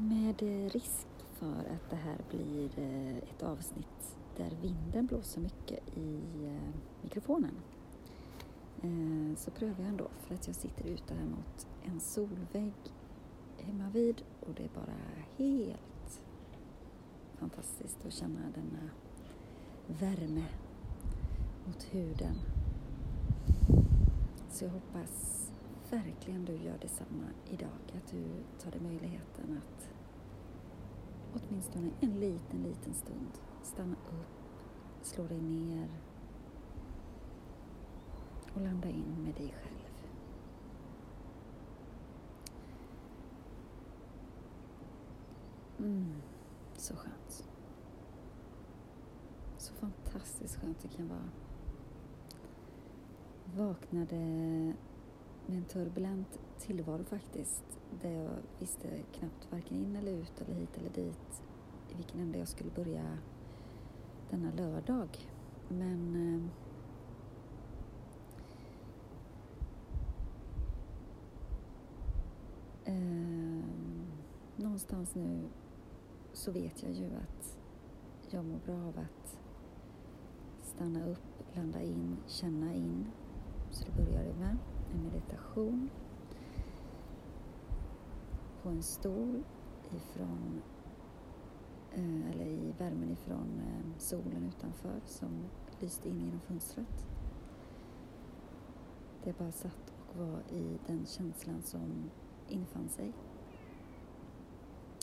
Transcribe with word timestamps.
Med 0.00 0.42
eh, 0.42 0.70
risk 0.70 1.06
för 1.32 1.58
att 1.58 1.90
det 1.90 1.96
här 1.96 2.18
blir 2.30 2.78
eh, 2.78 3.16
ett 3.16 3.42
avsnitt 3.42 4.16
där 4.36 4.50
vinden 4.62 5.06
blåser 5.06 5.40
mycket 5.40 5.98
i 5.98 6.20
eh, 6.46 6.74
mikrofonen 7.02 7.54
så 9.36 9.50
prövar 9.50 9.74
jag 9.78 9.88
ändå 9.88 10.08
för 10.18 10.34
att 10.34 10.46
jag 10.46 10.56
sitter 10.56 10.84
ute 10.86 11.14
här 11.14 11.24
mot 11.24 11.66
en 11.84 12.00
solvägg 12.00 12.72
hemma 13.58 13.90
vid 13.90 14.22
och 14.40 14.54
det 14.54 14.64
är 14.64 14.68
bara 14.74 14.96
helt 15.36 16.22
fantastiskt 17.38 18.06
att 18.06 18.12
känna 18.12 18.40
denna 18.54 18.90
värme 19.86 20.44
mot 21.66 21.86
huden. 21.90 22.34
Så 24.50 24.64
jag 24.64 24.70
hoppas 24.70 25.49
verkligen 25.90 26.44
du 26.44 26.56
gör 26.56 26.78
detsamma 26.78 27.26
idag. 27.50 27.94
Att 27.96 28.10
du 28.10 28.24
tar 28.58 28.70
dig 28.70 28.80
möjligheten 28.80 29.58
att 29.58 29.90
åtminstone 31.34 31.90
en 32.00 32.20
liten, 32.20 32.62
liten 32.62 32.94
stund 32.94 33.40
stanna 33.62 33.96
upp, 33.96 34.62
slå 35.02 35.26
dig 35.26 35.40
ner 35.40 35.88
och 38.54 38.60
landa 38.60 38.88
in 38.88 39.22
med 39.24 39.34
dig 39.34 39.54
själv. 39.62 39.80
Mm, 45.78 46.14
så 46.76 46.96
skönt. 46.96 47.48
Så 49.58 49.74
fantastiskt 49.74 50.56
skönt 50.56 50.82
det 50.82 50.88
kan 50.88 51.08
vara. 51.08 51.30
Vaknade 53.56 54.74
en 55.46 55.64
turbulent 55.64 56.38
tillvaro 56.58 57.04
faktiskt. 57.04 57.64
Där 58.02 58.10
jag 58.10 58.30
visste 58.58 58.88
knappt 59.12 59.52
varken 59.52 59.76
in 59.76 59.96
eller 59.96 60.12
ut 60.12 60.40
eller 60.40 60.54
hit 60.54 60.78
eller 60.78 60.90
dit 60.90 61.42
i 61.92 61.96
vilken 61.96 62.20
ände 62.20 62.38
jag 62.38 62.48
skulle 62.48 62.70
börja 62.70 63.18
denna 64.30 64.52
lördag. 64.52 65.08
Men 65.68 66.16
eh, 72.84 72.94
eh, 72.94 73.64
någonstans 74.56 75.14
nu 75.14 75.48
så 76.32 76.52
vet 76.52 76.82
jag 76.82 76.92
ju 76.92 77.06
att 77.06 77.58
jag 78.30 78.44
mår 78.44 78.58
bra 78.66 78.74
av 78.74 78.98
att 78.98 79.38
stanna 80.62 81.06
upp, 81.06 81.56
landa 81.56 81.82
in, 81.82 82.16
känna 82.26 82.74
in. 82.74 83.06
Så 83.70 83.84
det 83.84 84.04
börjar 84.04 84.24
jag 84.24 84.36
med 84.36 84.56
en 84.92 85.02
meditation 85.04 85.90
på 88.62 88.68
en 88.68 88.82
stol 88.82 89.42
ifrån, 89.90 90.62
eh, 91.92 92.30
eller 92.30 92.46
i 92.46 92.72
värmen 92.78 93.10
ifrån 93.10 93.60
eh, 93.60 93.98
solen 93.98 94.52
utanför 94.56 95.00
som 95.06 95.28
lyste 95.80 96.08
in 96.08 96.20
genom 96.20 96.40
fönstret. 96.40 97.06
Det 99.24 99.38
bara 99.38 99.52
satt 99.52 99.92
och 100.10 100.26
var 100.26 100.40
i 100.50 100.78
den 100.86 101.06
känslan 101.06 101.62
som 101.62 102.10
infann 102.48 102.88
sig. 102.88 103.12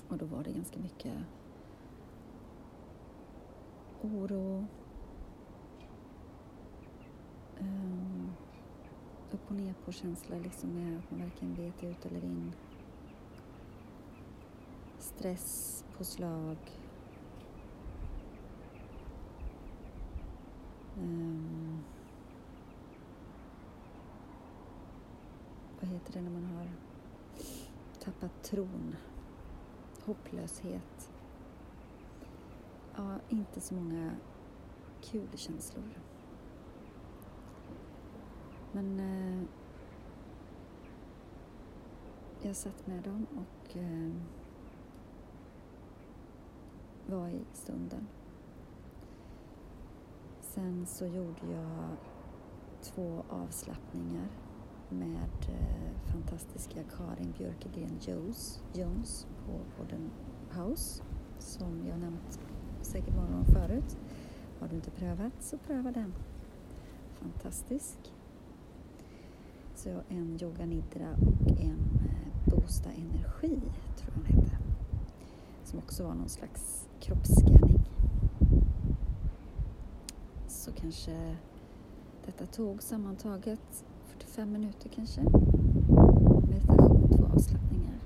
Och 0.09 0.17
då 0.17 0.25
var 0.25 0.43
det 0.43 0.51
ganska 0.51 0.79
mycket 0.79 1.13
oro, 4.01 4.65
um, 7.59 8.31
upp 9.47 9.51
och 9.51 9.57
ner 9.57 9.73
på 9.85 9.91
känsla 9.91 10.37
liksom 10.37 10.69
med 10.69 10.97
att 10.99 11.11
man 11.11 11.19
varken 11.19 11.55
vet 11.55 11.83
ut 11.83 12.05
eller 12.05 12.23
in. 12.23 12.53
Stress, 14.99 15.85
påslag. 15.97 16.57
Um, 20.97 21.83
vad 25.79 25.89
heter 25.89 26.13
det 26.13 26.21
när 26.21 26.31
man 26.31 26.45
har 26.45 26.67
tappat 27.99 28.43
tron? 28.43 28.95
Hopplöshet. 30.05 31.11
Ja, 32.95 33.19
inte 33.29 33.61
så 33.61 33.73
många 33.73 34.11
kul 35.01 35.27
känslor. 35.35 35.83
Men 38.77 38.99
eh, 38.99 39.43
jag 42.41 42.55
satt 42.55 42.87
med 42.87 43.03
dem 43.03 43.25
och 43.35 43.77
eh, 43.77 44.11
var 47.05 47.27
i 47.27 47.41
stunden. 47.53 48.07
Sen 50.41 50.85
så 50.85 51.05
gjorde 51.05 51.51
jag 51.51 51.97
två 52.81 53.23
avslappningar 53.29 54.27
med 54.89 55.49
eh, 55.49 56.11
fantastiska 56.11 56.83
Karin 56.97 57.33
Björkegren 57.37 57.99
Jones, 58.01 58.63
Jones 58.73 59.27
på 59.45 59.59
podden 59.77 60.11
House 60.51 61.03
som 61.39 61.87
jag 61.87 61.99
nämnt 61.99 62.39
säkert 62.81 63.15
många 63.15 63.31
gånger 63.31 63.45
förut. 63.45 63.97
Har 64.59 64.67
du 64.67 64.75
inte 64.75 64.91
prövat 64.91 65.33
så 65.39 65.57
pröva 65.57 65.91
den. 65.91 66.13
Fantastisk. 67.13 68.16
Så 69.87 70.01
en 70.09 70.37
yoga 70.41 70.65
nidra 70.65 71.15
och 71.21 71.51
en 71.59 71.99
eh, 72.09 72.49
boosta 72.55 72.89
energi, 72.89 73.61
tror 73.97 74.13
jag 74.13 74.15
hon 74.15 74.25
hette. 74.25 74.57
Som 75.63 75.79
också 75.79 76.03
var 76.03 76.13
någon 76.13 76.29
slags 76.29 76.87
kroppsscanning. 76.99 77.79
Så 80.47 80.71
kanske 80.71 81.35
detta 82.25 82.45
tog 82.45 82.83
sammantaget 82.83 83.85
45 84.05 84.51
minuter 84.51 84.89
kanske. 84.89 85.21
Meditation, 86.49 87.09
två 87.17 87.25
avslappningar. 87.33 87.99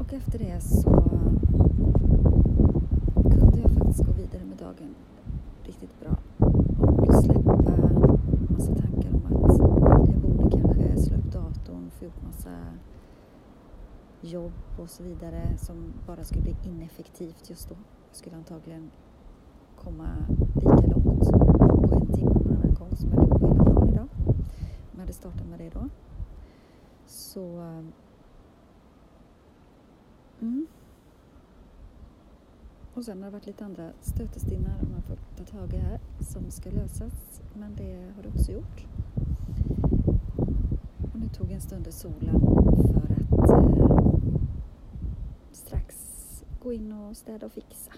Och 0.00 0.12
efter 0.12 0.38
det 0.38 0.60
så 0.60 0.90
kunde 3.30 3.58
jag 3.62 3.72
faktiskt 3.72 4.06
gå 4.06 4.12
vidare 4.12 4.44
med 4.44 4.58
dagen 4.58 4.94
riktigt 5.64 6.00
bra 6.00 6.16
och 7.06 7.14
släppa 7.24 7.60
massa 8.60 8.74
tankar 8.74 9.10
om 9.10 9.26
att 9.26 10.08
jag 10.08 10.18
borde 10.18 10.50
kanske 10.56 11.02
slå 11.02 11.16
upp 11.16 11.32
datorn, 11.32 11.90
få 11.90 12.04
gjort 12.04 12.22
massa 12.22 12.50
jobb 14.20 14.52
och 14.78 14.90
så 14.90 15.02
vidare 15.02 15.56
som 15.58 15.92
bara 16.06 16.24
skulle 16.24 16.42
bli 16.42 16.56
ineffektivt 16.64 17.50
just 17.50 17.68
då. 17.68 17.74
Jag 18.08 18.16
skulle 18.16 18.36
antagligen 18.36 18.90
komma 19.76 20.08
lika 20.54 20.86
långt 20.86 21.30
på 21.88 21.94
en 21.94 22.12
timme 22.12 22.30
någon 22.34 22.56
annan 22.56 22.74
gång 22.74 22.96
som 22.96 23.10
jag 23.12 23.22
gjorde 23.22 23.38
på 23.38 23.48
hela 23.48 23.64
dagen 23.64 23.88
idag. 23.88 24.08
Om 24.26 24.34
jag 24.92 25.00
hade 25.00 25.12
startat 25.12 25.46
med 25.46 25.58
det 25.58 25.70
då. 25.70 25.88
Så... 27.06 27.60
Eh, 27.60 27.84
mm. 30.40 30.66
Och 32.94 33.04
sen 33.04 33.18
har 33.18 33.30
det 33.30 33.32
varit 33.32 33.46
lite 33.46 33.64
andra 33.64 33.90
stötestinnar 34.00 34.78
om 34.82 34.92
man 34.92 35.02
får 35.02 35.16
ta 35.36 35.44
tag 35.44 35.74
i 35.74 35.76
här 35.76 36.00
som 36.20 36.50
ska 36.50 36.70
lösas. 36.70 37.40
Men 37.54 37.74
det 37.76 38.12
har 38.16 38.22
det 38.22 38.28
också 38.28 38.52
gjort. 38.52 38.86
Och 41.12 41.20
nu 41.20 41.28
tog 41.28 41.52
en 41.52 41.60
stund 41.60 41.86
i 41.86 41.92
solen 41.92 42.40
för 42.92 43.42
att 43.42 43.50
eh, 43.50 44.10
strax 45.52 45.96
gå 46.70 46.74
in 46.74 46.92
och 46.92 47.16
städa 47.16 47.46
och 47.46 47.52
fixa. 47.52 47.92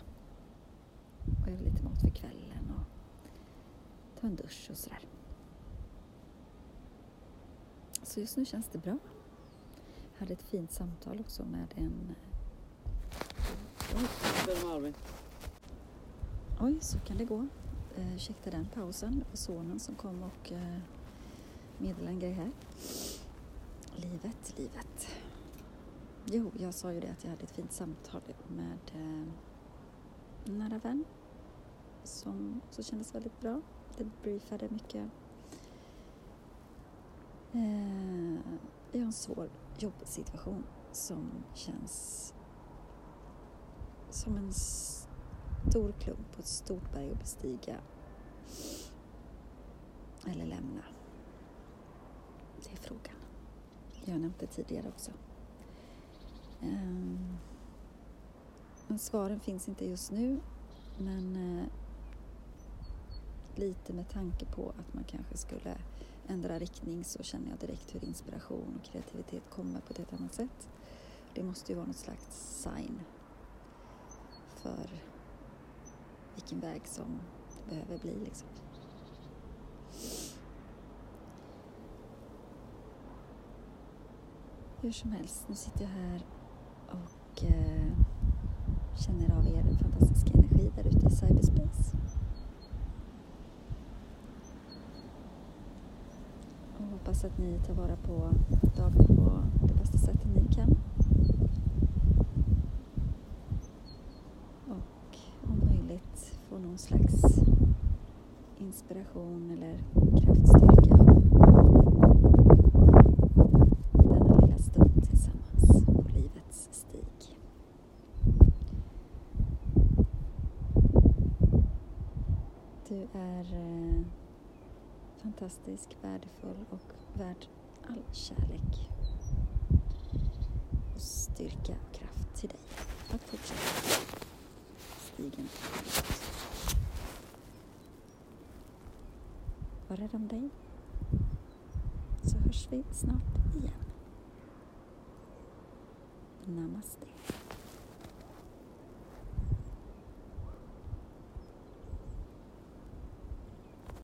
Och 1.42 1.50
göra 1.50 1.60
lite 1.60 1.82
mat 1.82 2.00
för 2.00 2.10
kvällen 2.10 2.72
och 2.76 4.20
ta 4.20 4.26
en 4.26 4.36
dusch 4.36 4.68
och 4.70 4.76
sådär. 4.76 5.00
Så 8.02 8.20
just 8.20 8.36
nu 8.36 8.44
känns 8.44 8.68
det 8.72 8.78
bra. 8.78 8.98
Jag 10.12 10.20
hade 10.20 10.32
ett 10.32 10.42
fint 10.42 10.72
samtal 10.72 11.20
också 11.20 11.44
med 11.44 11.66
en 11.74 12.16
eh, 12.16 12.16
Oj. 14.78 14.94
Oj, 16.60 16.78
så 16.80 16.98
kan 16.98 17.18
det 17.18 17.24
gå. 17.24 17.46
Eh, 17.96 18.14
ursäkta 18.14 18.50
den 18.50 18.66
pausen. 18.74 19.18
Det 19.18 19.28
var 19.28 19.36
sonen 19.36 19.80
som 19.80 19.94
kom 19.94 20.22
och 20.22 20.52
eh, 20.52 20.78
meddelade 21.78 22.12
en 22.12 22.20
grej 22.20 22.32
här. 22.32 22.50
Livet, 23.96 24.54
livet. 24.56 25.08
Jo, 26.24 26.50
jag 26.58 26.74
sa 26.74 26.92
ju 26.92 27.00
det 27.00 27.10
att 27.10 27.24
jag 27.24 27.30
hade 27.30 27.42
ett 27.42 27.50
fint 27.50 27.72
samtal 27.72 28.20
med 28.48 28.78
eh, 28.94 29.28
en 30.44 30.58
nära 30.58 30.78
vän 30.78 31.04
som 32.04 32.60
också 32.68 32.82
kändes 32.82 33.14
väldigt 33.14 33.40
bra. 33.40 33.60
Det 33.96 34.04
briefade 34.22 34.68
mycket. 34.70 35.10
Eh, 37.52 38.34
jag 38.92 39.00
har 39.00 39.06
en 39.06 39.12
svår 39.12 39.50
jobbsituation 39.78 40.64
som 40.92 41.30
känns 41.54 42.34
som 44.10 44.36
en 44.36 44.52
stor 44.52 45.92
klump 46.00 46.32
på 46.32 46.40
ett 46.40 46.46
stort 46.46 46.92
berg 46.92 47.12
att 47.12 47.18
bestiga 47.18 47.76
eller 50.26 50.46
lämna. 50.46 50.82
Det 52.64 52.72
är 52.72 52.76
frågan. 52.76 53.16
Jag 54.04 54.20
nämnde 54.20 54.46
tidigare 54.46 54.88
också. 54.88 55.10
Ehm, 56.62 57.38
svaren 58.98 59.40
finns 59.40 59.68
inte 59.68 59.86
just 59.86 60.12
nu 60.12 60.40
men 60.98 61.36
eh, 61.36 61.66
lite 63.54 63.92
med 63.92 64.08
tanke 64.08 64.46
på 64.46 64.68
att 64.68 64.94
man 64.94 65.04
kanske 65.04 65.36
skulle 65.36 65.76
ändra 66.28 66.58
riktning 66.58 67.04
så 67.04 67.22
känner 67.22 67.50
jag 67.50 67.58
direkt 67.58 67.94
hur 67.94 68.04
inspiration 68.04 68.78
och 68.80 68.84
kreativitet 68.84 69.50
kommer 69.50 69.80
på 69.80 69.90
ett 69.90 69.98
helt 69.98 70.12
annat 70.12 70.34
sätt. 70.34 70.68
Det 71.34 71.42
måste 71.42 71.72
ju 71.72 71.76
vara 71.76 71.86
något 71.86 71.96
slags 71.96 72.62
sign 72.62 73.00
för 74.56 74.90
vilken 76.34 76.60
väg 76.60 76.82
som 76.84 77.20
det 77.48 77.70
behöver 77.70 77.98
bli 77.98 78.14
liksom. 78.24 78.48
Hur 84.80 84.92
som 84.92 85.12
helst, 85.12 85.48
nu 85.48 85.54
sitter 85.54 85.82
jag 85.82 85.90
här 85.90 86.22
och 86.92 87.44
eh, 87.44 87.92
känner 88.94 89.38
av 89.38 89.46
er 89.46 89.62
fantastiska 89.82 90.30
energi 90.32 90.70
där 90.76 90.86
ute 90.86 91.06
i 91.06 91.10
cyberspace. 91.10 91.96
Och 96.78 96.84
hoppas 96.92 97.24
att 97.24 97.38
ni 97.38 97.58
tar 97.58 97.74
vara 97.74 97.96
på 97.96 98.30
dagen 98.76 99.06
på 99.06 99.42
det 99.66 99.74
bästa 99.74 99.98
sättet 99.98 100.28
ni 100.34 100.54
kan. 100.54 100.76
Och 104.68 105.18
om 105.50 105.66
möjligt 105.66 106.38
få 106.48 106.58
någon 106.58 106.78
slags 106.78 107.22
inspiration 108.58 109.50
eller 109.50 109.78
kraftstyrka 110.20 111.01
Du 122.92 123.08
är 123.12 123.54
eh, 123.54 124.02
fantastisk, 125.22 125.96
värdefull 126.02 126.64
och 126.70 126.92
värd 127.18 127.46
all 127.88 128.02
kärlek 128.12 128.90
och 130.94 131.00
styrka 131.00 131.72
och 131.72 131.94
kraft 131.94 132.34
till 132.34 132.48
dig 132.48 132.58
att 133.14 133.22
fortsätta 133.22 133.60
stigen 134.98 135.48
Var 139.88 139.96
rädd 139.96 140.14
om 140.14 140.28
dig 140.28 140.50
så 142.22 142.38
hörs 142.38 142.68
vi 142.70 142.84
snart 142.92 143.54
igen. 143.56 143.84
Namaste. 146.44 147.06